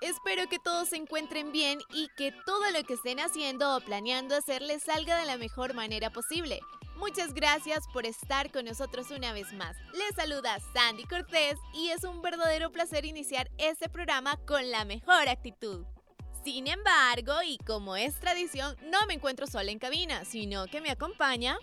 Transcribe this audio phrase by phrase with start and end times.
[0.00, 4.36] Espero que todos se encuentren bien y que todo lo que estén haciendo o planeando
[4.36, 6.60] hacer les salga de la mejor manera posible.
[6.96, 9.76] Muchas gracias por estar con nosotros una vez más.
[9.92, 15.28] Les saluda Sandy Cortés y es un verdadero placer iniciar este programa con la mejor
[15.28, 15.84] actitud.
[16.44, 20.90] Sin embargo, y como es tradición, no me encuentro sola en cabina, sino que me
[20.90, 21.58] acompaña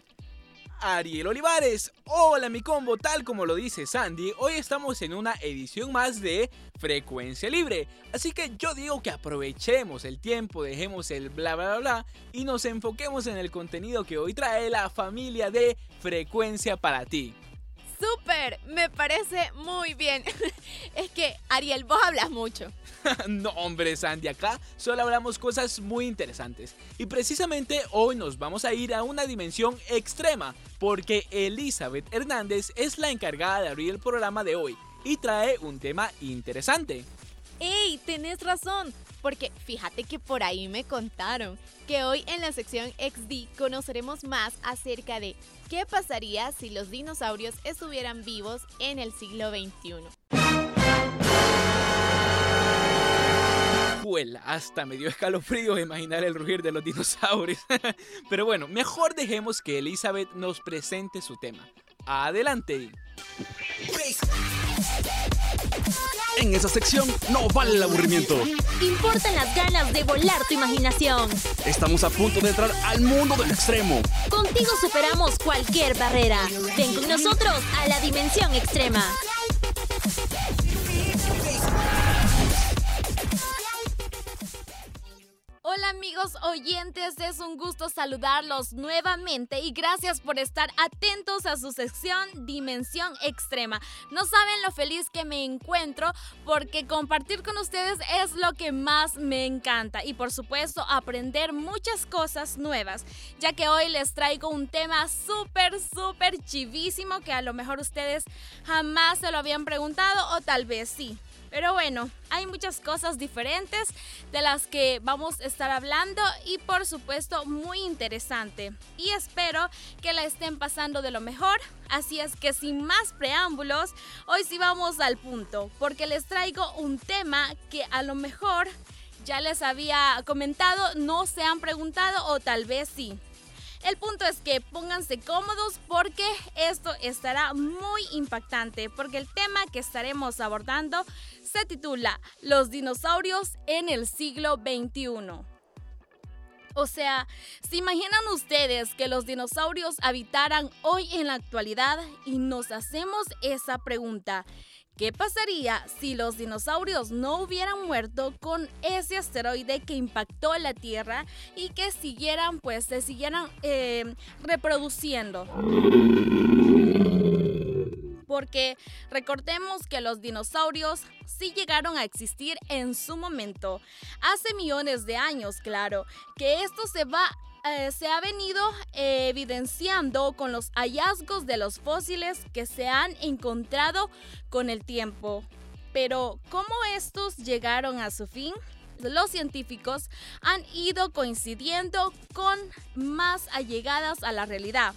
[0.81, 1.93] Ariel Olivares.
[2.05, 6.49] Hola mi combo, tal como lo dice Sandy, hoy estamos en una edición más de
[6.79, 7.87] Frecuencia Libre.
[8.11, 12.65] Así que yo digo que aprovechemos el tiempo, dejemos el bla bla bla y nos
[12.65, 17.35] enfoquemos en el contenido que hoy trae la familia de Frecuencia para ti.
[18.01, 18.59] ¡Súper!
[18.65, 20.23] Me parece muy bien.
[20.95, 22.71] es que, Ariel, vos hablas mucho.
[23.27, 26.75] no, hombre, Sandy, acá solo hablamos cosas muy interesantes.
[26.97, 32.97] Y precisamente hoy nos vamos a ir a una dimensión extrema, porque Elizabeth Hernández es
[32.97, 37.05] la encargada de abrir el programa de hoy y trae un tema interesante.
[37.59, 37.99] ¡Ey!
[38.05, 38.93] Tenés razón.
[39.21, 44.53] Porque fíjate que por ahí me contaron que hoy en la sección XD conoceremos más
[44.63, 45.35] acerca de
[45.69, 50.31] qué pasaría si los dinosaurios estuvieran vivos en el siglo XXI.
[54.43, 57.59] Hasta me dio escalofrío imaginar el rugir de los dinosaurios.
[58.29, 61.65] Pero bueno, mejor dejemos que Elizabeth nos presente su tema.
[62.05, 62.91] Adelante.
[66.37, 68.41] En esa sección no vale el aburrimiento.
[68.81, 71.29] Importan las ganas de volar tu imaginación.
[71.65, 74.01] Estamos a punto de entrar al mundo del extremo.
[74.29, 76.47] Contigo superamos cualquier barrera.
[76.77, 79.03] Ven con nosotros a la dimensión extrema.
[85.91, 92.45] Amigos oyentes, es un gusto saludarlos nuevamente y gracias por estar atentos a su sección
[92.45, 93.81] Dimensión Extrema.
[94.09, 96.13] No saben lo feliz que me encuentro
[96.45, 102.05] porque compartir con ustedes es lo que más me encanta y por supuesto aprender muchas
[102.05, 103.03] cosas nuevas,
[103.41, 108.23] ya que hoy les traigo un tema súper, súper chivísimo que a lo mejor ustedes
[108.63, 111.17] jamás se lo habían preguntado o tal vez sí.
[111.51, 113.89] Pero bueno, hay muchas cosas diferentes
[114.31, 118.71] de las que vamos a estar hablando y por supuesto muy interesante.
[118.97, 119.69] Y espero
[120.01, 121.59] que la estén pasando de lo mejor.
[121.89, 123.91] Así es que sin más preámbulos,
[124.27, 128.69] hoy sí vamos al punto, porque les traigo un tema que a lo mejor
[129.25, 133.19] ya les había comentado, no se han preguntado o tal vez sí.
[133.83, 136.25] El punto es que pónganse cómodos porque
[136.55, 141.03] esto estará muy impactante, porque el tema que estaremos abordando
[141.43, 145.43] se titula Los dinosaurios en el siglo XXI.
[146.73, 147.27] O sea,
[147.67, 151.99] ¿se imaginan ustedes que los dinosaurios habitaran hoy en la actualidad?
[152.25, 154.45] Y nos hacemos esa pregunta.
[154.97, 161.25] ¿Qué pasaría si los dinosaurios no hubieran muerto con ese asteroide que impactó la Tierra
[161.55, 165.47] y que siguieran, pues, se siguieran eh, reproduciendo?
[168.27, 168.77] Porque
[169.09, 173.81] recordemos que los dinosaurios sí llegaron a existir en su momento,
[174.21, 177.29] hace millones de años, claro, que esto se va
[177.63, 178.59] eh, se ha venido
[178.93, 184.09] eh, evidenciando con los hallazgos de los fósiles que se han encontrado
[184.49, 185.43] con el tiempo.
[185.93, 188.53] Pero, ¿cómo estos llegaron a su fin?
[188.99, 190.09] Los científicos
[190.41, 192.57] han ido coincidiendo con
[192.95, 194.93] más allegadas a la realidad.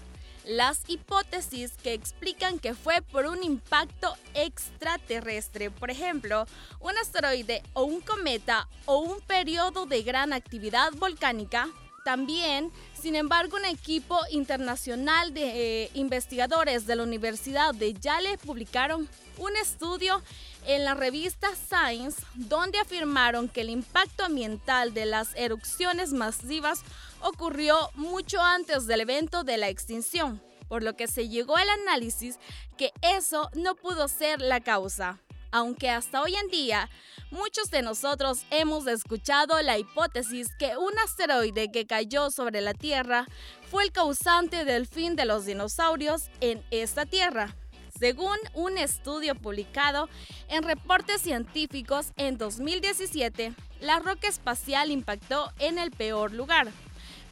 [0.47, 6.47] Las hipótesis que explican que fue por un impacto extraterrestre, por ejemplo,
[6.81, 11.71] un asteroide o un cometa o un periodo de gran actividad volcánica,
[12.05, 19.09] también, sin embargo, un equipo internacional de eh, investigadores de la Universidad de Yale publicaron
[19.39, 20.23] un estudio
[20.67, 26.83] en la revista Science donde afirmaron que el impacto ambiental de las erupciones masivas
[27.23, 32.39] ocurrió mucho antes del evento de la extinción, por lo que se llegó al análisis
[32.77, 35.24] que eso no pudo ser la causa
[35.55, 36.91] aunque hasta hoy en día
[37.31, 43.27] muchos de nosotros hemos escuchado la hipótesis que un asteroide que cayó sobre la Tierra
[43.71, 47.55] fue el causante del fin de los dinosaurios en esta Tierra.
[47.97, 50.09] Según un estudio publicado
[50.49, 56.73] en reportes científicos en 2017, la roca espacial impactó en el peor lugar,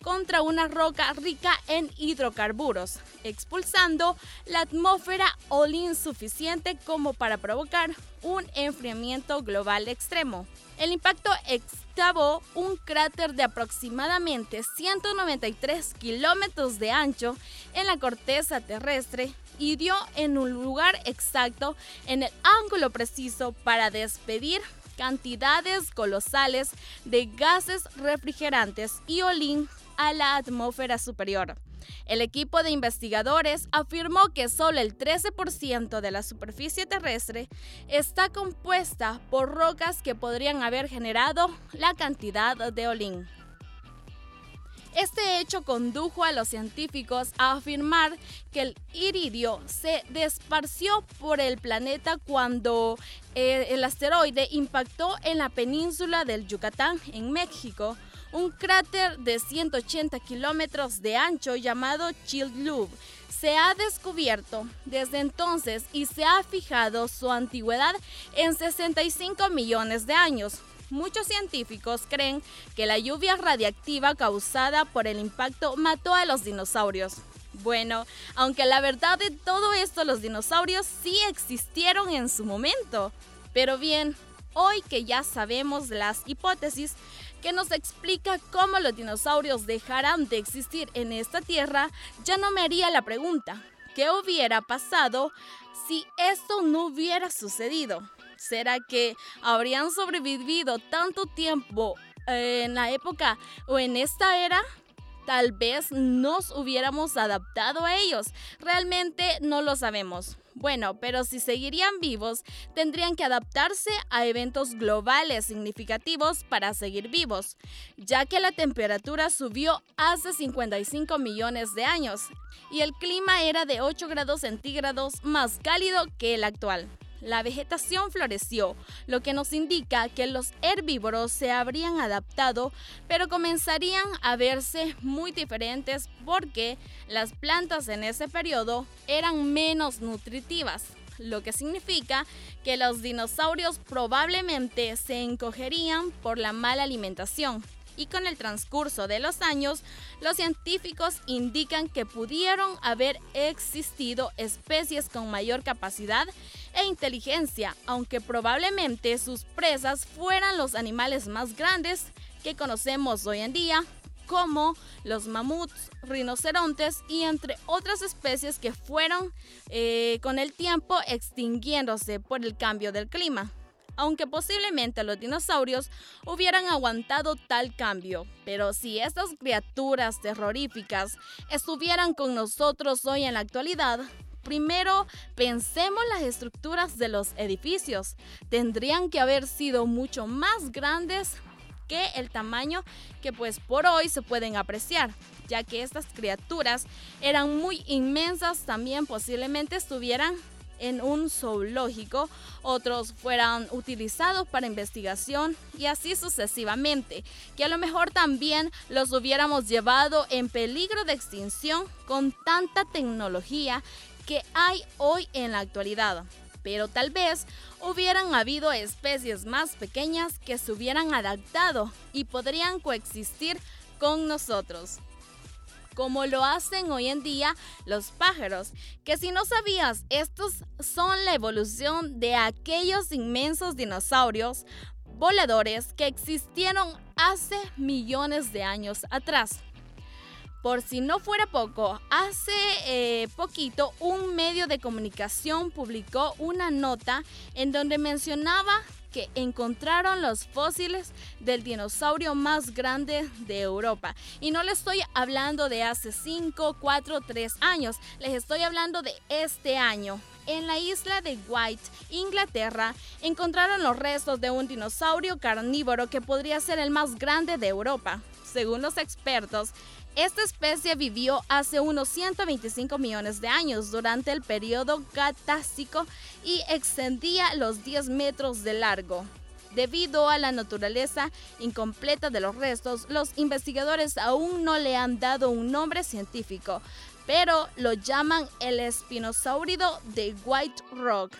[0.03, 4.17] contra una roca rica en hidrocarburos, expulsando
[4.47, 7.91] la atmósfera Olin suficiente como para provocar
[8.23, 10.47] un enfriamiento global extremo.
[10.79, 17.37] El impacto excavó un cráter de aproximadamente 193 kilómetros de ancho
[17.75, 21.77] en la corteza terrestre y dio en un lugar exacto
[22.07, 22.33] en el
[22.63, 24.61] ángulo preciso para despedir
[24.97, 26.71] cantidades colosales
[27.05, 31.57] de gases refrigerantes y olín a la atmósfera superior.
[32.07, 37.49] El equipo de investigadores afirmó que solo el 13% de la superficie terrestre
[37.89, 43.29] está compuesta por rocas que podrían haber generado la cantidad de olín.
[44.95, 48.19] Este hecho condujo a los científicos a afirmar
[48.53, 52.99] que el iridio se desparció por el planeta cuando
[53.35, 57.97] eh, el asteroide impactó en la península del Yucatán, en México,
[58.33, 62.89] un cráter de 180 kilómetros de ancho llamado Chicxulub
[63.43, 67.93] se ha descubierto desde entonces y se ha fijado su antigüedad
[68.35, 70.59] en 65 millones de años.
[70.91, 72.43] Muchos científicos creen
[72.77, 77.15] que la lluvia radiactiva causada por el impacto mató a los dinosaurios.
[77.65, 83.11] Bueno, aunque la verdad de todo esto los dinosaurios sí existieron en su momento.
[83.53, 84.15] Pero bien,
[84.55, 86.95] hoy que ya sabemos las hipótesis,
[87.43, 91.91] que nos explica cómo los dinosaurios dejarán de existir en esta tierra,
[92.25, 93.63] ya no me haría la pregunta,
[93.95, 95.33] ¿qué hubiera pasado
[95.87, 98.01] si esto no hubiera sucedido?
[98.37, 101.97] ¿Será que habrían sobrevivido tanto tiempo
[102.27, 103.37] en la época
[103.67, 104.63] o en esta era?
[105.27, 108.29] Tal vez nos hubiéramos adaptado a ellos.
[108.59, 110.37] Realmente no lo sabemos.
[110.55, 112.43] Bueno, pero si seguirían vivos,
[112.75, 117.57] tendrían que adaptarse a eventos globales significativos para seguir vivos,
[117.97, 122.29] ya que la temperatura subió hace 55 millones de años
[122.71, 126.89] y el clima era de 8 grados centígrados más cálido que el actual
[127.23, 128.77] la vegetación floreció,
[129.07, 132.73] lo que nos indica que los herbívoros se habrían adaptado,
[133.09, 136.77] pero comenzarían a verse muy diferentes porque
[137.09, 140.85] las plantas en ese periodo eran menos nutritivas
[141.19, 142.27] lo que significa
[142.65, 147.63] que los dinosaurios probablemente se encogerían por la mala alimentación.
[147.95, 149.83] Y con el transcurso de los años,
[150.23, 156.27] los científicos indican que pudieron haber existido especies con mayor capacidad
[156.75, 162.07] e inteligencia, aunque probablemente sus presas fueran los animales más grandes
[162.43, 163.85] que conocemos hoy en día,
[164.27, 164.75] como
[165.05, 169.33] los mamuts, rinocerontes y entre otras especies que fueron
[169.69, 173.51] eh, con el tiempo extinguiéndose por el cambio del clima
[173.97, 175.91] aunque posiblemente los dinosaurios
[176.27, 178.27] hubieran aguantado tal cambio.
[178.45, 181.19] Pero si estas criaturas terroríficas
[181.51, 184.01] estuvieran con nosotros hoy en la actualidad,
[184.43, 188.17] Primero, pensemos las estructuras de los edificios.
[188.49, 191.37] Tendrían que haber sido mucho más grandes
[191.89, 192.85] que el tamaño
[193.21, 195.15] que pues por hoy se pueden apreciar,
[195.49, 196.85] ya que estas criaturas
[197.21, 200.35] eran muy inmensas, también posiblemente estuvieran
[200.83, 202.29] en un zoológico,
[202.63, 207.25] otros fueran utilizados para investigación y así sucesivamente,
[207.57, 213.83] que a lo mejor también los hubiéramos llevado en peligro de extinción con tanta tecnología
[214.55, 216.25] hay hoy en la actualidad.
[216.63, 217.47] Pero tal vez
[217.81, 223.59] hubieran habido especies más pequeñas que se hubieran adaptado y podrían coexistir
[223.99, 224.99] con nosotros
[225.95, 228.73] como lo hacen hoy en día los pájaros,
[229.05, 234.65] que si no sabías, estos son la evolución de aquellos inmensos dinosaurios
[235.05, 239.61] voladores que existieron hace millones de años atrás.
[240.63, 242.53] Por si no fuera poco, hace
[242.87, 248.73] eh, poquito un medio de comunicación publicó una nota en donde mencionaba
[249.13, 254.15] que encontraron los fósiles del dinosaurio más grande de Europa.
[254.41, 259.13] Y no les estoy hablando de hace 5, 4, 3 años, les estoy hablando de
[259.29, 260.21] este año.
[260.47, 266.61] En la isla de White, Inglaterra, encontraron los restos de un dinosaurio carnívoro que podría
[266.61, 268.21] ser el más grande de Europa.
[268.45, 269.71] Según los expertos,
[270.15, 276.07] esta especie vivió hace unos 125 millones de años durante el periodo Gatásico
[276.45, 279.25] y extendía los 10 metros de largo.
[279.75, 285.49] Debido a la naturaleza incompleta de los restos, los investigadores aún no le han dado
[285.49, 286.83] un nombre científico,
[287.27, 291.33] pero lo llaman el espinosaurido de White Rock.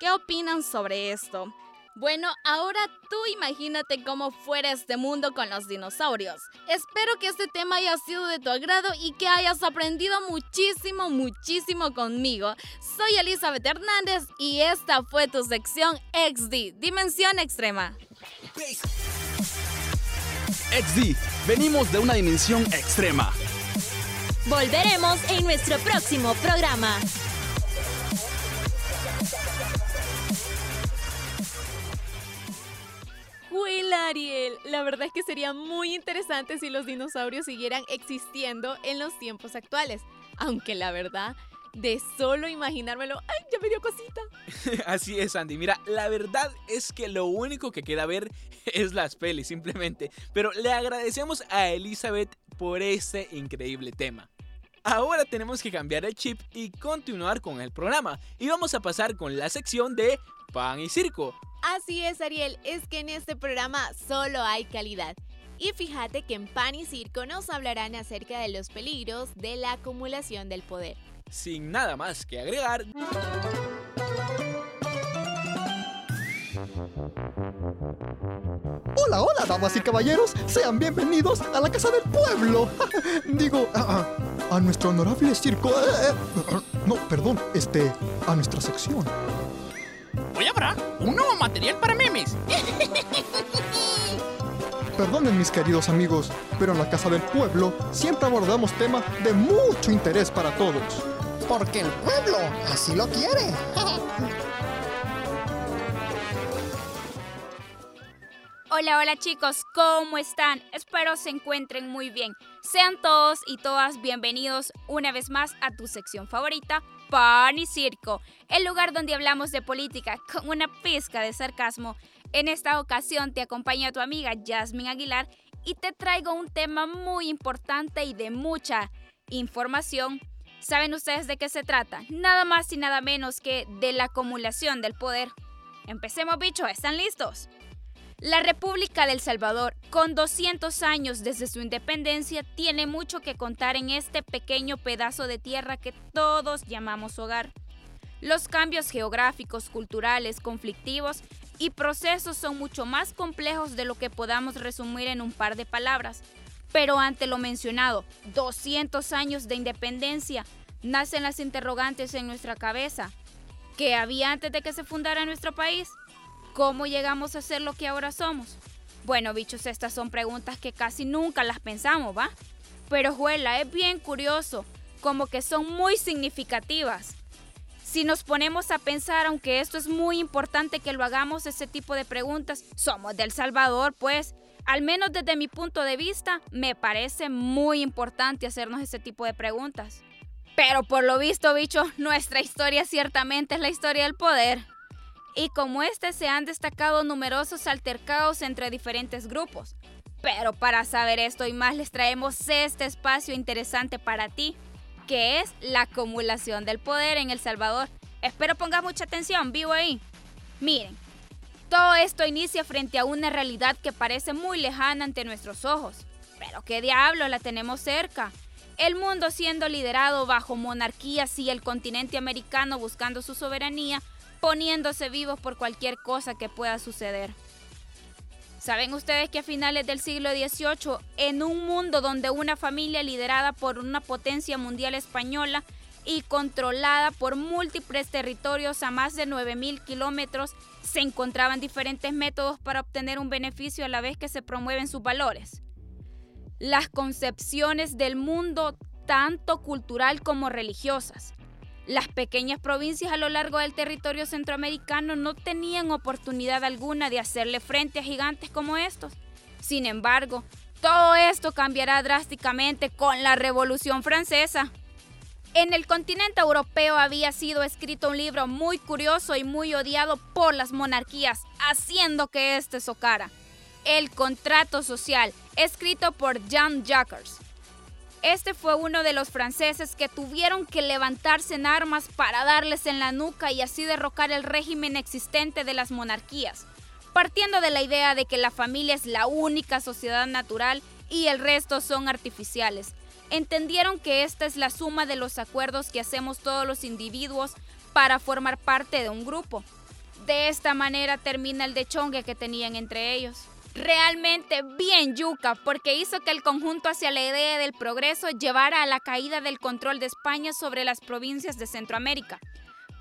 [0.00, 1.52] ¿Qué opinan sobre esto?
[1.98, 6.42] Bueno, ahora tú imagínate cómo fuera este mundo con los dinosaurios.
[6.68, 11.94] Espero que este tema haya sido de tu agrado y que hayas aprendido muchísimo, muchísimo
[11.94, 12.54] conmigo.
[12.98, 17.96] Soy Elizabeth Hernández y esta fue tu sección XD, Dimensión Extrema.
[20.70, 23.32] XD, venimos de una dimensión extrema.
[24.44, 27.00] Volveremos en nuestro próximo programa.
[33.56, 38.98] Will Ariel, la verdad es que sería muy interesante si los dinosaurios siguieran existiendo en
[38.98, 40.02] los tiempos actuales.
[40.36, 41.34] Aunque la verdad,
[41.72, 44.20] de solo imaginármelo, ¡ay, ya me dio cosita!
[44.86, 45.56] Así es, Andy.
[45.56, 48.30] Mira, la verdad es que lo único que queda ver
[48.66, 50.10] es las pelis, simplemente.
[50.34, 54.28] Pero le agradecemos a Elizabeth por este increíble tema.
[54.82, 58.20] Ahora tenemos que cambiar el chip y continuar con el programa.
[58.38, 60.18] Y vamos a pasar con la sección de
[60.52, 61.34] Pan y Circo.
[61.62, 65.16] Así es, Ariel, es que en este programa solo hay calidad.
[65.58, 69.72] Y fíjate que en Pan y Circo nos hablarán acerca de los peligros de la
[69.72, 70.96] acumulación del poder.
[71.30, 72.84] Sin nada más que agregar,
[78.98, 80.32] Hola, hola, damas y caballeros.
[80.46, 82.68] Sean bienvenidos a la Casa del Pueblo.
[83.26, 83.80] Digo, a,
[84.50, 85.68] a- a nuestro honorable circo.
[85.70, 85.72] eh,
[86.52, 87.92] eh, no, perdón, este,
[88.26, 89.04] a nuestra sección.
[90.36, 92.36] Hoy habrá un nuevo material para memes.
[94.96, 99.90] Perdonen mis queridos amigos, pero en la Casa del Pueblo siempre abordamos temas de mucho
[99.90, 100.82] interés para todos.
[101.48, 102.36] Porque el pueblo
[102.70, 103.54] así lo quiere.
[108.68, 110.60] Hola, hola chicos, ¿cómo están?
[110.72, 112.34] Espero se encuentren muy bien.
[112.62, 118.20] Sean todos y todas bienvenidos una vez más a tu sección favorita, Pan y Circo,
[118.48, 121.96] el lugar donde hablamos de política con una pizca de sarcasmo.
[122.32, 125.28] En esta ocasión te acompaña tu amiga Jasmine Aguilar
[125.64, 128.90] y te traigo un tema muy importante y de mucha
[129.30, 130.20] información.
[130.60, 132.02] ¿Saben ustedes de qué se trata?
[132.08, 135.28] Nada más y nada menos que de la acumulación del poder.
[135.86, 137.48] Empecemos, bichos, ¿están listos?
[138.20, 143.90] La República del Salvador, con 200 años desde su independencia, tiene mucho que contar en
[143.90, 147.52] este pequeño pedazo de tierra que todos llamamos hogar.
[148.22, 151.20] Los cambios geográficos, culturales, conflictivos
[151.58, 155.66] y procesos son mucho más complejos de lo que podamos resumir en un par de
[155.66, 156.22] palabras.
[156.72, 160.46] Pero ante lo mencionado, 200 años de independencia,
[160.82, 163.10] nacen las interrogantes en nuestra cabeza.
[163.76, 165.90] ¿Qué había antes de que se fundara nuestro país?
[166.56, 168.56] ¿Cómo llegamos a ser lo que ahora somos?
[169.04, 172.30] Bueno, bichos, estas son preguntas que casi nunca las pensamos, ¿va?
[172.88, 174.64] Pero, Juela, es bien curioso,
[175.02, 177.14] como que son muy significativas.
[177.84, 181.94] Si nos ponemos a pensar, aunque esto es muy importante que lo hagamos, ese tipo
[181.94, 184.34] de preguntas, somos del Salvador, pues,
[184.64, 189.34] al menos desde mi punto de vista, me parece muy importante hacernos ese tipo de
[189.34, 190.00] preguntas.
[190.56, 194.64] Pero por lo visto, bicho, nuestra historia ciertamente es la historia del poder
[195.36, 199.76] y como este se han destacado numerosos altercados entre diferentes grupos.
[200.22, 204.56] Pero para saber esto y más les traemos este espacio interesante para ti,
[205.06, 207.88] que es la acumulación del poder en El Salvador.
[208.22, 210.00] Espero pongas mucha atención, vivo ahí.
[210.60, 210.96] Miren,
[211.68, 216.06] todo esto inicia frente a una realidad que parece muy lejana ante nuestros ojos.
[216.38, 218.32] Pero qué diablo, la tenemos cerca.
[218.78, 224.02] El mundo siendo liderado bajo monarquías y el continente americano buscando su soberanía,
[224.40, 227.30] poniéndose vivos por cualquier cosa que pueda suceder.
[228.66, 233.52] ¿Saben ustedes que a finales del siglo XVIII, en un mundo donde una familia liderada
[233.52, 235.62] por una potencia mundial española
[236.04, 242.80] y controlada por múltiples territorios a más de 9.000 kilómetros, se encontraban diferentes métodos para
[242.80, 245.62] obtener un beneficio a la vez que se promueven sus valores?
[246.58, 248.76] Las concepciones del mundo,
[249.06, 251.35] tanto cultural como religiosas.
[251.86, 257.60] Las pequeñas provincias a lo largo del territorio centroamericano no tenían oportunidad alguna de hacerle
[257.60, 259.12] frente a gigantes como estos.
[259.60, 260.42] Sin embargo,
[260.80, 264.72] todo esto cambiará drásticamente con la Revolución Francesa.
[265.54, 270.54] En el continente europeo había sido escrito un libro muy curioso y muy odiado por
[270.54, 273.30] las monarquías, haciendo que éste socara.
[273.84, 277.45] El Contrato Social, escrito por Jean Jacques.
[278.26, 282.98] Este fue uno de los franceses que tuvieron que levantarse en armas para darles en
[282.98, 286.66] la nuca y así derrocar el régimen existente de las monarquías,
[287.12, 291.38] partiendo de la idea de que la familia es la única sociedad natural y el
[291.38, 292.94] resto son artificiales.
[293.30, 297.52] entendieron que esta es la suma de los acuerdos que hacemos todos los individuos
[297.92, 299.62] para formar parte de un grupo.
[300.26, 303.36] De esta manera termina el dechongue que tenían entre ellos.
[303.76, 308.86] Realmente bien yuca, porque hizo que el conjunto hacia la idea del progreso llevara a
[308.86, 312.40] la caída del control de España sobre las provincias de Centroamérica.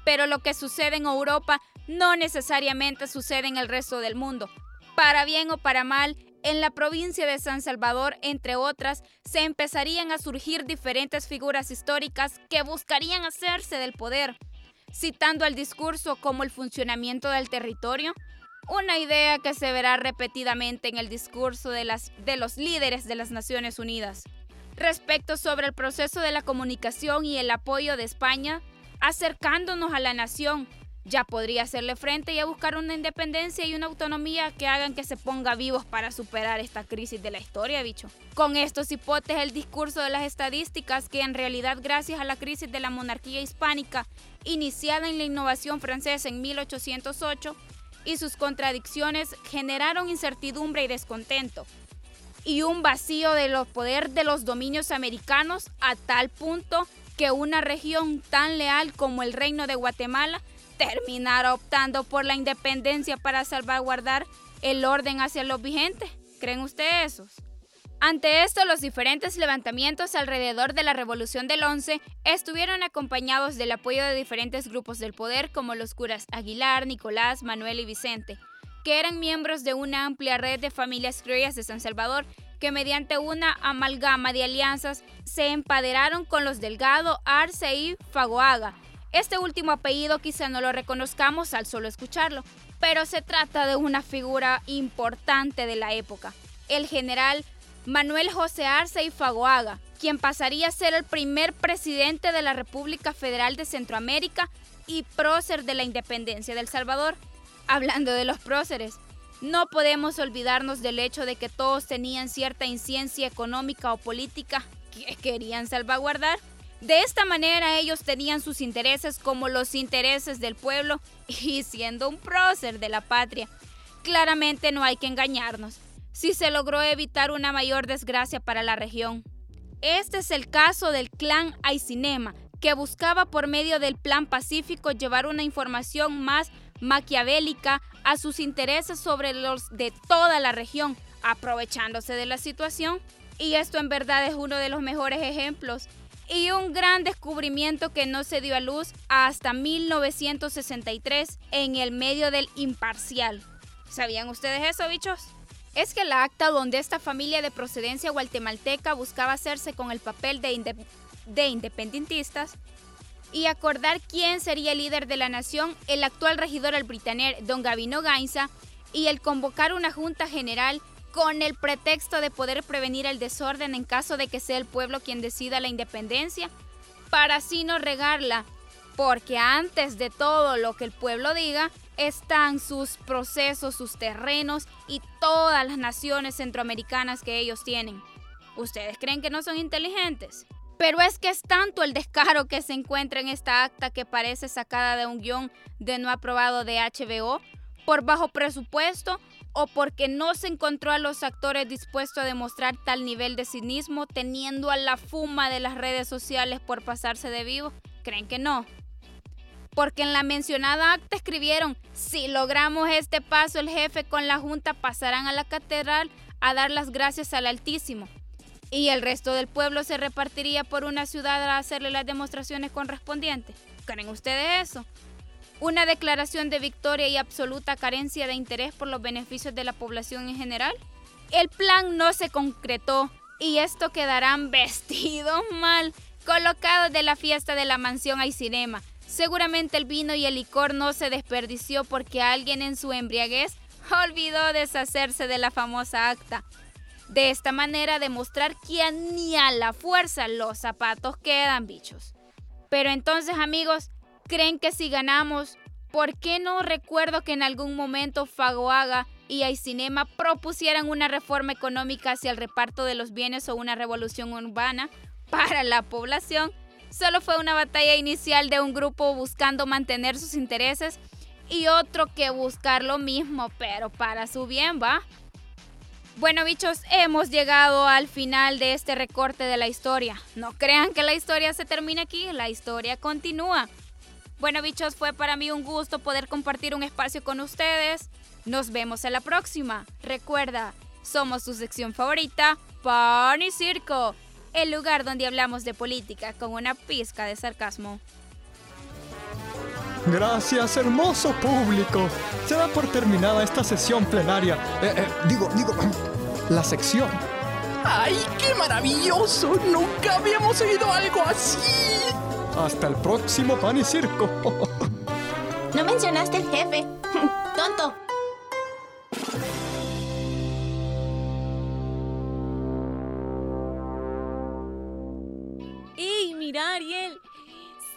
[0.04, 4.50] Pero lo que sucede en Europa no necesariamente sucede en el resto del mundo.
[4.98, 10.12] Para bien o para mal, en la provincia de San Salvador, entre otras, se empezarían
[10.12, 14.38] a surgir diferentes figuras históricas que buscarían hacerse del poder,
[14.94, 18.14] citando el discurso como el funcionamiento del territorio,
[18.68, 23.16] una idea que se verá repetidamente en el discurso de, las, de los líderes de
[23.16, 24.24] las Naciones Unidas.
[24.76, 28.62] Respecto sobre el proceso de la comunicación y el apoyo de España,
[29.00, 30.68] acercándonos a la nación,
[31.06, 35.04] ya podría hacerle frente y a buscar una independencia y una autonomía que hagan que
[35.04, 38.10] se ponga vivos para superar esta crisis de la historia, bicho.
[38.34, 42.72] Con estos hipotes el discurso de las estadísticas que en realidad gracias a la crisis
[42.72, 44.08] de la monarquía hispánica
[44.44, 47.56] iniciada en la innovación francesa en 1808
[48.06, 51.66] y sus contradicciones generaron incertidumbre y descontento
[52.46, 57.60] y un vacío de los poder de los dominios americanos a tal punto que una
[57.62, 60.42] región tan leal como el Reino de Guatemala
[60.78, 64.26] terminara optando por la independencia para salvaguardar
[64.62, 66.10] el orden hacia los vigentes.
[66.40, 67.32] ¿Creen ustedes esos?
[68.02, 74.04] Ante esto, los diferentes levantamientos alrededor de la Revolución del 11 estuvieron acompañados del apoyo
[74.04, 78.38] de diferentes grupos del poder como los curas Aguilar, Nicolás, Manuel y Vicente,
[78.84, 82.26] que eran miembros de una amplia red de familias criollas de San Salvador
[82.60, 88.76] que mediante una amalgama de alianzas se empaderaron con los Delgado, Arce y Fagoaga.
[89.12, 92.44] Este último apellido quizá no lo reconozcamos al solo escucharlo,
[92.80, 96.34] pero se trata de una figura importante de la época.
[96.68, 97.46] El general
[97.86, 103.14] Manuel José Arce y Fagoaga, quien pasaría a ser el primer presidente de la República
[103.14, 104.50] Federal de Centroamérica
[104.88, 107.16] y prócer de la independencia del Salvador.
[107.68, 108.96] Hablando de los próceres,
[109.42, 115.16] no podemos olvidarnos del hecho de que todos tenían cierta inciencia económica o política que
[115.18, 116.40] querían salvaguardar.
[116.82, 122.18] De esta manera ellos tenían sus intereses como los intereses del pueblo y siendo un
[122.18, 123.48] prócer de la patria.
[124.02, 125.80] Claramente no hay que engañarnos
[126.16, 129.26] si se logró evitar una mayor desgracia para la región.
[129.82, 135.28] Este es el caso del clan Aicinema, que buscaba por medio del Plan Pacífico llevar
[135.28, 142.26] una información más maquiavélica a sus intereses sobre los de toda la región, aprovechándose de
[142.26, 143.02] la situación.
[143.38, 145.90] Y esto en verdad es uno de los mejores ejemplos
[146.30, 152.32] y un gran descubrimiento que no se dio a luz hasta 1963 en el medio
[152.32, 153.44] del imparcial.
[153.90, 155.36] ¿Sabían ustedes eso, bichos?
[155.76, 160.42] Es que la acta donde esta familia de procedencia guatemalteca buscaba hacerse con el papel
[160.42, 160.76] de,
[161.26, 162.54] de independentistas
[163.34, 167.62] y acordar quién sería el líder de la nación, el actual regidor el britaner don
[167.62, 168.50] Gavino Gainza,
[168.94, 173.84] y el convocar una junta general con el pretexto de poder prevenir el desorden en
[173.84, 176.50] caso de que sea el pueblo quien decida la independencia,
[177.10, 178.46] para así no regarla,
[178.96, 185.02] porque antes de todo lo que el pueblo diga, están sus procesos, sus terrenos y
[185.20, 188.02] todas las naciones centroamericanas que ellos tienen.
[188.58, 190.46] ¿Ustedes creen que no son inteligentes?
[190.78, 194.48] Pero es que es tanto el descaro que se encuentra en esta acta que parece
[194.50, 197.42] sacada de un guion de no aprobado de HBO,
[197.86, 199.20] por bajo presupuesto
[199.54, 204.06] o porque no se encontró a los actores dispuestos a demostrar tal nivel de cinismo
[204.06, 207.72] teniendo a la fuma de las redes sociales por pasarse de vivo.
[208.04, 208.66] ¿Creen que no?
[209.76, 214.74] Porque en la mencionada acta escribieron, si logramos este paso el jefe con la junta
[214.74, 216.10] pasarán a la catedral
[216.40, 218.08] a dar las gracias al Altísimo
[218.72, 223.56] y el resto del pueblo se repartiría por una ciudad a hacerle las demostraciones correspondientes.
[223.86, 224.86] ¿Creen ustedes eso?
[225.60, 230.28] ¿Una declaración de victoria y absoluta carencia de interés por los beneficios de la población
[230.28, 230.74] en general?
[231.32, 233.10] El plan no se concretó
[233.40, 235.94] y esto quedarán vestidos mal,
[236.26, 238.82] colocados de la fiesta de la mansión hay cinema.
[239.08, 243.58] Seguramente el vino y el licor no se desperdició porque alguien en su embriaguez
[244.06, 246.44] olvidó deshacerse de la famosa acta.
[247.08, 252.16] De esta manera demostrar que ni a la fuerza los zapatos quedan, bichos.
[252.70, 253.92] Pero entonces, amigos,
[254.28, 255.58] ¿creen que si ganamos,
[255.92, 262.12] por qué no recuerdo que en algún momento Fagoaga y Aicinema propusieran una reforma económica
[262.12, 264.90] hacia el reparto de los bienes o una revolución urbana
[265.30, 266.52] para la población?
[266.98, 270.98] Solo fue una batalla inicial de un grupo buscando mantener sus intereses
[271.50, 275.02] y otro que buscar lo mismo, pero para su bien, ¿va?
[276.16, 280.22] Bueno, bichos, hemos llegado al final de este recorte de la historia.
[280.38, 283.68] No crean que la historia se termina aquí, la historia continúa.
[284.40, 288.10] Bueno, bichos, fue para mí un gusto poder compartir un espacio con ustedes.
[288.46, 289.86] Nos vemos en la próxima.
[290.02, 294.16] Recuerda, somos tu sección favorita, Pan Circo,
[294.56, 298.00] el lugar donde hablamos de política con una pizca de sarcasmo.
[300.08, 302.08] Gracias, hermoso público.
[302.48, 304.56] Se da por terminada esta sesión plenaria.
[304.82, 305.74] Eh, eh, digo, digo,
[306.50, 307.10] la sección.
[307.84, 309.56] ¡Ay, qué maravilloso!
[309.72, 311.60] Nunca habíamos oído algo así.
[312.58, 314.30] Hasta el próximo pan y circo.
[315.76, 316.88] No mencionaste el jefe.
[317.58, 318.05] Tonto.
[326.56, 327.22] Mira, Ariel!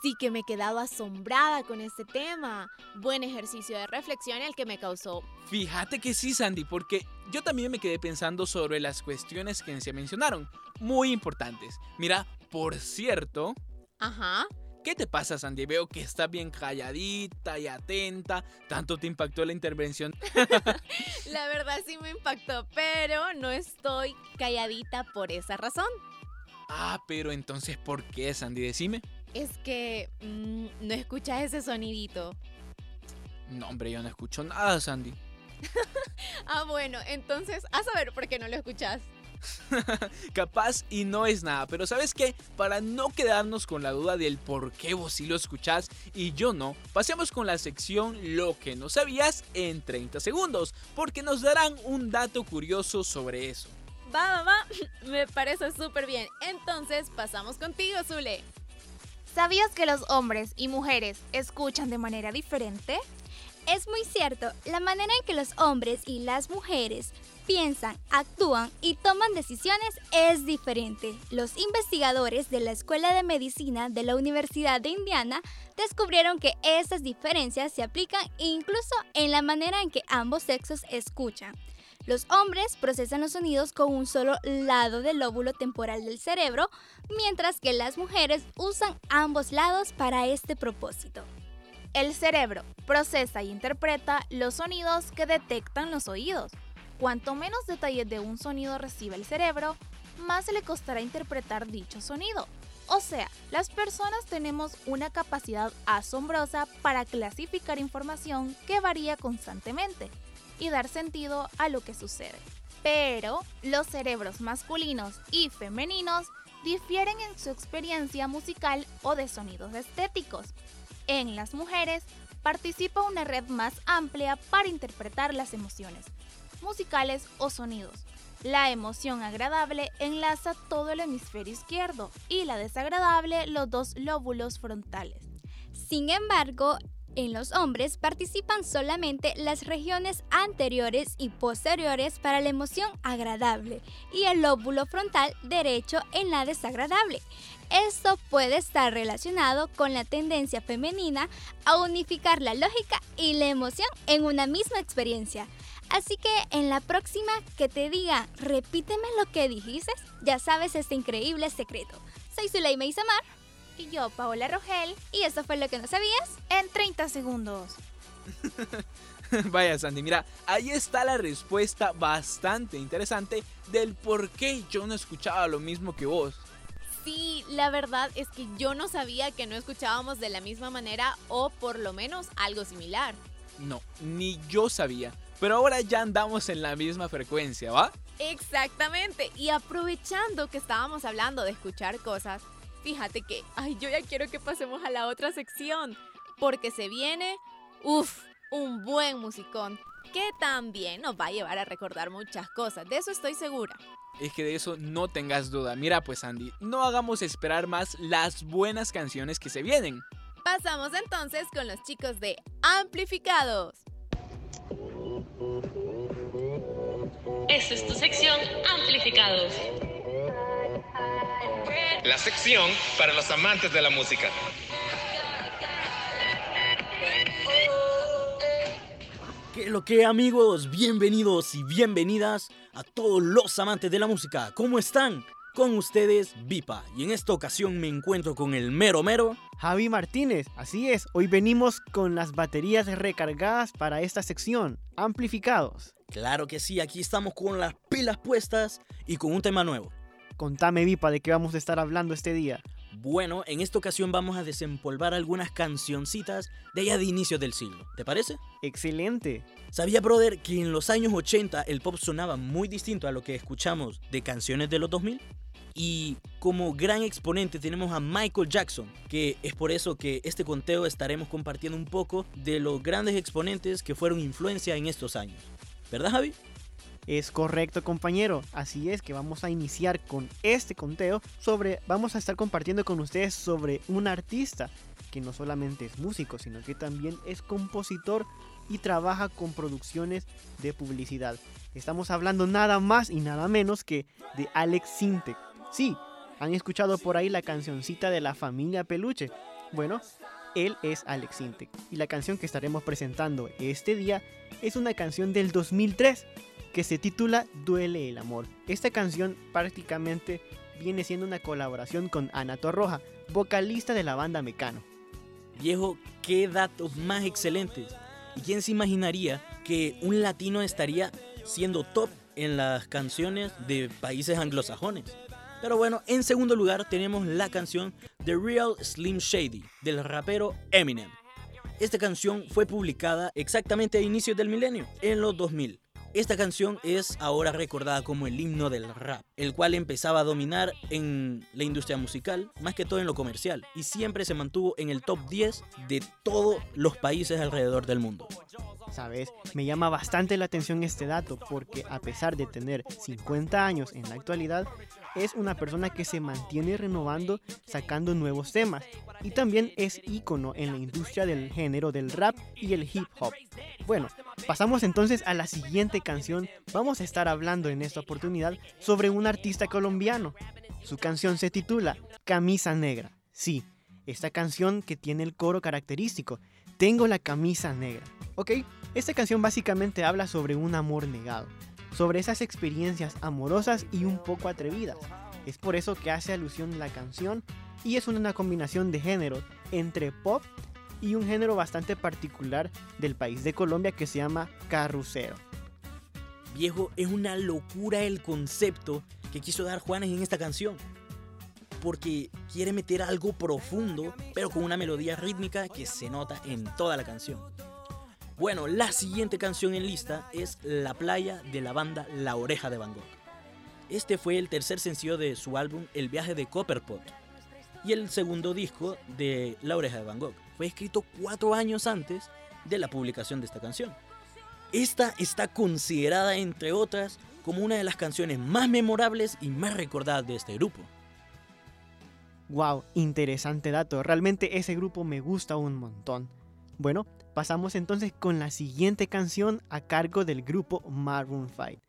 [0.02, 2.68] Sí que me he quedado asombrada con este tema.
[2.96, 5.22] Buen ejercicio de reflexión el que me causó.
[5.46, 9.92] Fíjate que sí, Sandy, porque yo también me quedé pensando sobre las cuestiones que se
[9.92, 10.48] mencionaron,
[10.80, 11.76] muy importantes.
[11.98, 13.54] Mira, por cierto...
[14.00, 14.44] Ajá.
[14.82, 15.66] ¿Qué te pasa, Sandy?
[15.66, 18.44] Veo que estás bien calladita y atenta.
[18.68, 20.16] ¿Tanto te impactó la intervención?
[21.30, 25.88] la verdad sí me impactó, pero no estoy calladita por esa razón.
[26.68, 28.62] Ah, pero entonces, ¿por qué, Sandy?
[28.62, 29.00] Decime.
[29.34, 32.32] Es que mmm, no escuchas ese sonidito.
[33.50, 35.14] No, hombre, yo no escucho nada, Sandy.
[36.46, 39.00] ah, bueno, entonces, a saber por qué no lo escuchas.
[40.32, 42.34] Capaz y no es nada, pero ¿sabes qué?
[42.56, 46.52] Para no quedarnos con la duda del por qué vos sí lo escuchás y yo
[46.52, 51.76] no, pasemos con la sección Lo que no sabías en 30 segundos, porque nos darán
[51.84, 53.68] un dato curioso sobre eso.
[54.14, 54.44] Va,
[55.06, 56.26] me parece súper bien.
[56.40, 58.42] Entonces, pasamos contigo, Zule.
[59.34, 62.98] ¿Sabías que los hombres y mujeres escuchan de manera diferente?
[63.72, 67.12] Es muy cierto, la manera en que los hombres y las mujeres
[67.46, 71.14] piensan, actúan y toman decisiones es diferente.
[71.30, 75.42] Los investigadores de la Escuela de Medicina de la Universidad de Indiana
[75.76, 81.54] descubrieron que esas diferencias se aplican incluso en la manera en que ambos sexos escuchan.
[82.08, 86.70] Los hombres procesan los sonidos con un solo lado del lóbulo temporal del cerebro,
[87.18, 91.22] mientras que las mujeres usan ambos lados para este propósito.
[91.92, 96.50] El cerebro procesa y interpreta los sonidos que detectan los oídos.
[96.98, 99.76] Cuanto menos detalles de un sonido recibe el cerebro,
[100.16, 102.48] más le costará interpretar dicho sonido.
[102.86, 110.10] O sea, las personas tenemos una capacidad asombrosa para clasificar información que varía constantemente
[110.58, 112.38] y dar sentido a lo que sucede.
[112.82, 116.26] Pero los cerebros masculinos y femeninos
[116.64, 120.46] difieren en su experiencia musical o de sonidos estéticos.
[121.06, 122.04] En las mujeres
[122.42, 126.04] participa una red más amplia para interpretar las emociones,
[126.62, 128.04] musicales o sonidos.
[128.42, 135.18] La emoción agradable enlaza todo el hemisferio izquierdo y la desagradable los dos lóbulos frontales.
[135.72, 136.78] Sin embargo,
[137.18, 143.80] en los hombres participan solamente las regiones anteriores y posteriores para la emoción agradable
[144.12, 147.20] y el lóbulo frontal derecho en la desagradable.
[147.88, 151.28] Esto puede estar relacionado con la tendencia femenina
[151.64, 155.48] a unificar la lógica y la emoción en una misma experiencia.
[155.90, 160.94] Así que en la próxima que te diga, repíteme lo que dijiste, ya sabes este
[160.94, 161.98] increíble secreto.
[162.36, 163.24] Soy Zuleima Isamar
[163.78, 164.94] y yo, Paola Rogel.
[165.12, 167.74] Y eso fue lo que no sabías en 30 segundos.
[169.46, 175.46] Vaya Sandy, mira, ahí está la respuesta bastante interesante del por qué yo no escuchaba
[175.48, 176.34] lo mismo que vos.
[177.04, 181.16] Sí, la verdad es que yo no sabía que no escuchábamos de la misma manera
[181.28, 183.14] o por lo menos algo similar.
[183.58, 185.12] No, ni yo sabía.
[185.40, 187.92] Pero ahora ya andamos en la misma frecuencia, ¿va?
[188.18, 189.30] Exactamente.
[189.36, 192.42] Y aprovechando que estábamos hablando de escuchar cosas,
[192.82, 195.96] fíjate que, ay, yo ya quiero que pasemos a la otra sección,
[196.38, 197.36] porque se viene,
[197.82, 199.78] uff, un buen musicón,
[200.12, 203.76] que también nos va a llevar a recordar muchas cosas, de eso estoy segura.
[204.20, 205.76] Es que de eso no tengas duda.
[205.76, 210.02] Mira pues Andy, no hagamos esperar más las buenas canciones que se vienen.
[210.44, 213.74] Pasamos entonces con los chicos de Amplificados.
[217.48, 218.38] Esta es tu sección
[218.68, 219.54] Amplificados
[222.04, 224.28] la sección para los amantes de la música.
[229.54, 230.70] ¿Qué lo que amigos?
[230.70, 234.52] Bienvenidos y bienvenidas a todos los amantes de la música.
[234.54, 235.24] ¿Cómo están?
[235.54, 236.84] Con ustedes, Vipa.
[236.96, 239.36] Y en esta ocasión me encuentro con el mero mero.
[239.58, 245.94] Javi Martínez, así es, hoy venimos con las baterías recargadas para esta sección, amplificados.
[246.10, 249.90] Claro que sí, aquí estamos con las pilas puestas y con un tema nuevo.
[250.38, 252.62] Contame, Vipa, de qué vamos a estar hablando este día.
[252.92, 257.88] Bueno, en esta ocasión vamos a desempolvar algunas cancioncitas de allá de inicios del siglo.
[257.96, 258.36] ¿Te parece?
[258.62, 259.44] Excelente.
[259.70, 263.34] ¿Sabía, brother, que en los años 80 el pop sonaba muy distinto a lo que
[263.34, 265.20] escuchamos de canciones de los 2000?
[265.74, 270.86] Y como gran exponente tenemos a Michael Jackson, que es por eso que este conteo
[270.86, 275.40] estaremos compartiendo un poco de los grandes exponentes que fueron influencia en estos años.
[275.90, 276.32] ¿Verdad, Javi?
[277.08, 278.42] Es correcto, compañero.
[278.52, 283.00] Así es que vamos a iniciar con este conteo sobre vamos a estar compartiendo con
[283.00, 284.68] ustedes sobre un artista
[285.10, 288.26] que no solamente es músico, sino que también es compositor
[288.68, 290.26] y trabaja con producciones
[290.62, 291.36] de publicidad.
[291.74, 294.04] Estamos hablando nada más y nada menos que
[294.36, 295.38] de Alex Sintek.
[295.72, 295.96] Sí,
[296.38, 299.30] han escuchado por ahí la cancioncita de la familia Peluche.
[299.72, 300.02] Bueno,
[300.54, 304.22] él es Alex Sintek y la canción que estaremos presentando este día
[304.60, 306.26] es una canción del 2003
[306.78, 308.46] que se titula Duele el amor.
[308.68, 310.40] Esta canción prácticamente
[310.78, 314.84] viene siendo una colaboración con Ana Torroja, vocalista de la banda Mecano.
[315.60, 317.96] Viejo, qué datos más excelentes.
[318.36, 321.10] ¿Y quién se imaginaría que un latino estaría
[321.44, 325.16] siendo top en las canciones de países anglosajones?
[325.60, 327.92] Pero bueno, en segundo lugar tenemos la canción
[328.24, 331.10] The Real Slim Shady del rapero Eminem.
[331.80, 335.80] Esta canción fue publicada exactamente a inicios del milenio, en los 2000.
[336.14, 340.72] Esta canción es ahora recordada como el himno del rap, el cual empezaba a dominar
[340.88, 344.88] en la industria musical, más que todo en lo comercial, y siempre se mantuvo en
[344.88, 348.26] el top 10 de todos los países alrededor del mundo.
[348.90, 353.92] Sabes, me llama bastante la atención este dato porque a pesar de tener 50 años
[353.92, 354.66] en la actualidad,
[355.14, 358.84] es una persona que se mantiene renovando, sacando nuevos temas.
[359.22, 363.32] Y también es ícono en la industria del género del rap y el hip hop.
[363.86, 364.08] Bueno,
[364.46, 366.48] pasamos entonces a la siguiente canción.
[366.72, 370.34] Vamos a estar hablando en esta oportunidad sobre un artista colombiano.
[370.82, 373.10] Su canción se titula Camisa Negra.
[373.32, 373.64] Sí,
[374.06, 376.40] esta canción que tiene el coro característico.
[376.76, 378.04] Tengo la camisa negra.
[378.36, 378.52] ¿Ok?
[378.94, 381.46] Esta canción básicamente habla sobre un amor negado,
[381.96, 384.96] sobre esas experiencias amorosas y un poco atrevidas.
[385.46, 387.42] Es por eso que hace alusión la canción
[387.84, 390.42] y es una combinación de géneros entre pop
[391.00, 395.36] y un género bastante particular del país de Colombia que se llama carrusero.
[396.54, 400.76] Viejo, es una locura el concepto que quiso dar Juanes en esta canción.
[401.80, 406.96] Porque quiere meter algo profundo, pero con una melodía rítmica que se nota en toda
[406.96, 407.38] la canción.
[408.38, 412.78] Bueno, la siguiente canción en lista es La playa de la banda La Oreja de
[412.78, 413.02] Van Gogh.
[413.88, 417.02] Este fue el tercer sencillo de su álbum El viaje de Copperpot
[417.84, 420.34] y el segundo disco de La Oreja de Van Gogh.
[420.56, 422.30] Fue escrito cuatro años antes
[422.64, 423.92] de la publicación de esta canción.
[424.70, 430.24] Esta está considerada, entre otras, como una de las canciones más memorables y más recordadas
[430.28, 430.78] de este grupo.
[432.50, 434.00] Wow, interesante dato.
[434.04, 436.28] Realmente ese grupo me gusta un montón.
[436.78, 437.04] Bueno,
[437.38, 441.80] pasamos entonces con la siguiente canción a cargo del grupo Maroon 5.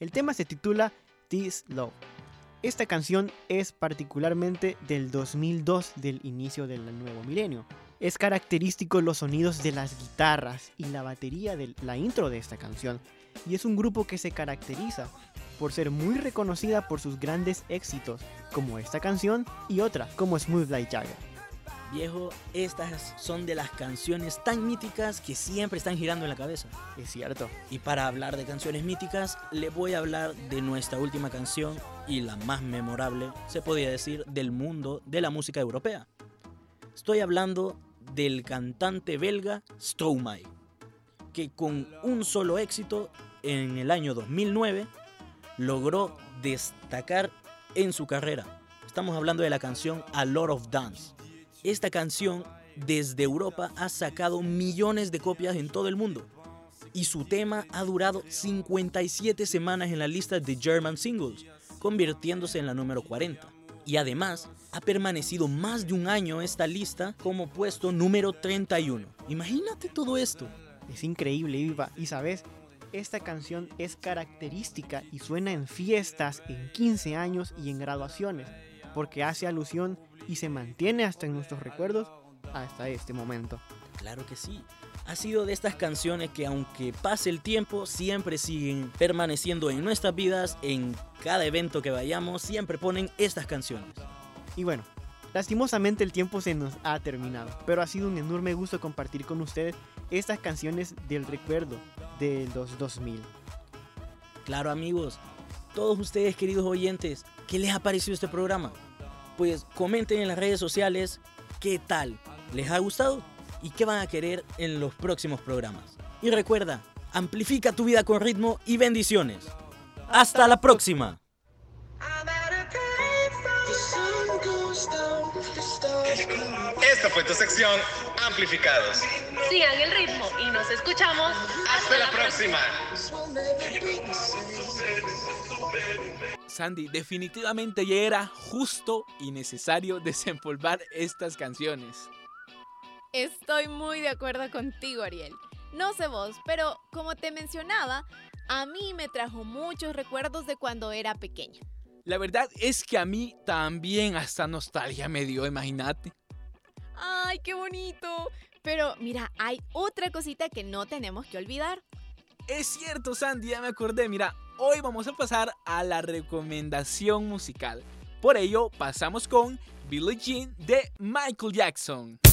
[0.00, 0.92] El tema se titula
[1.28, 1.92] This Love.
[2.64, 7.64] Esta canción es particularmente del 2002 del inicio del nuevo milenio.
[8.00, 12.56] Es característico los sonidos de las guitarras y la batería de la intro de esta
[12.56, 12.98] canción.
[13.48, 15.06] Y es un grupo que se caracteriza
[15.60, 18.20] por ser muy reconocida por sus grandes éxitos,
[18.52, 21.35] como esta canción y otra, como Smooth Like Jagger.
[21.92, 26.68] Viejo, estas son de las canciones tan míticas que siempre están girando en la cabeza.
[26.96, 27.48] Es cierto.
[27.70, 32.22] Y para hablar de canciones míticas, le voy a hablar de nuestra última canción y
[32.22, 36.08] la más memorable, se podría decir, del mundo de la música europea.
[36.94, 37.78] Estoy hablando
[38.14, 40.42] del cantante belga Stromae,
[41.32, 43.10] que con un solo éxito
[43.42, 44.88] en el año 2009
[45.58, 47.30] logró destacar
[47.76, 48.60] en su carrera.
[48.86, 51.15] Estamos hablando de la canción A Lot of Dance
[51.70, 52.44] esta canción
[52.76, 56.26] desde Europa ha sacado millones de copias en todo el mundo
[56.92, 61.44] y su tema ha durado 57 semanas en la lista de German Singles,
[61.78, 63.46] convirtiéndose en la número 40.
[63.84, 69.06] Y además ha permanecido más de un año esta lista como puesto número 31.
[69.28, 70.48] Imagínate todo esto.
[70.92, 71.92] Es increíble, Viva.
[71.96, 72.44] Y sabes,
[72.92, 78.48] esta canción es característica y suena en fiestas, en 15 años y en graduaciones,
[78.94, 82.08] porque hace alusión y se mantiene hasta en nuestros recuerdos
[82.52, 83.60] hasta este momento.
[83.96, 84.62] Claro que sí.
[85.06, 90.14] Ha sido de estas canciones que aunque pase el tiempo, siempre siguen permaneciendo en nuestras
[90.14, 90.58] vidas.
[90.62, 93.88] En cada evento que vayamos, siempre ponen estas canciones.
[94.56, 94.82] Y bueno,
[95.32, 99.40] lastimosamente el tiempo se nos ha terminado, pero ha sido un enorme gusto compartir con
[99.40, 99.76] ustedes
[100.10, 101.76] estas canciones del recuerdo
[102.18, 103.20] de los 2000.
[104.44, 105.18] Claro amigos,
[105.74, 108.72] todos ustedes queridos oyentes, ¿qué les ha parecido este programa?
[109.36, 111.20] Pues comenten en las redes sociales
[111.60, 112.18] qué tal,
[112.52, 113.22] ¿les ha gustado?
[113.62, 115.96] ¿Y qué van a querer en los próximos programas?
[116.22, 119.44] Y recuerda, amplifica tu vida con ritmo y bendiciones.
[120.08, 121.18] Hasta la próxima.
[126.92, 127.80] Esta fue tu sección
[128.26, 129.02] Amplificados.
[129.50, 131.32] Sigan el ritmo y nos escuchamos
[131.68, 132.58] Hasta la próxima.
[136.56, 142.08] Sandy, definitivamente ya era justo y necesario desempolvar estas canciones.
[143.12, 145.34] Estoy muy de acuerdo contigo, Ariel.
[145.74, 148.06] No sé vos, pero como te mencionaba,
[148.48, 151.60] a mí me trajo muchos recuerdos de cuando era pequeña.
[152.04, 156.12] La verdad es que a mí también hasta nostalgia me dio, imagínate.
[156.94, 158.30] ¡Ay, qué bonito!
[158.62, 161.82] Pero mira, hay otra cosita que no tenemos que olvidar.
[162.48, 164.08] Es cierto, Sandy, ya me acordé.
[164.08, 167.82] Mira, hoy vamos a pasar a la recomendación musical.
[168.20, 172.25] Por ello, pasamos con Billie Jean de Michael Jackson.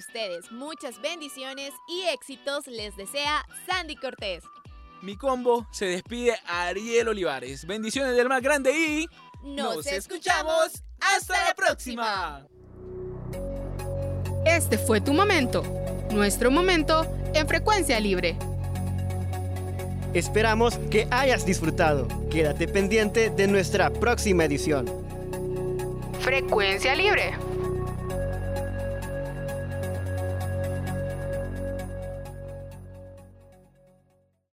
[0.00, 0.50] Ustedes.
[0.50, 4.44] Muchas bendiciones y éxitos les desea Sandy Cortés.
[5.02, 7.66] Mi combo se despide a Ariel Olivares.
[7.66, 9.06] Bendiciones del más grande y...
[9.42, 10.82] Nos, escuchamos.
[11.00, 12.46] Hasta la próxima.
[14.44, 15.62] Este fue tu momento.
[16.10, 18.36] Nuestro momento en frecuencia libre.
[20.12, 22.08] Esperamos que hayas disfrutado.
[22.30, 24.86] Quédate pendiente de nuestra próxima edición.
[26.20, 27.32] Frecuencia libre.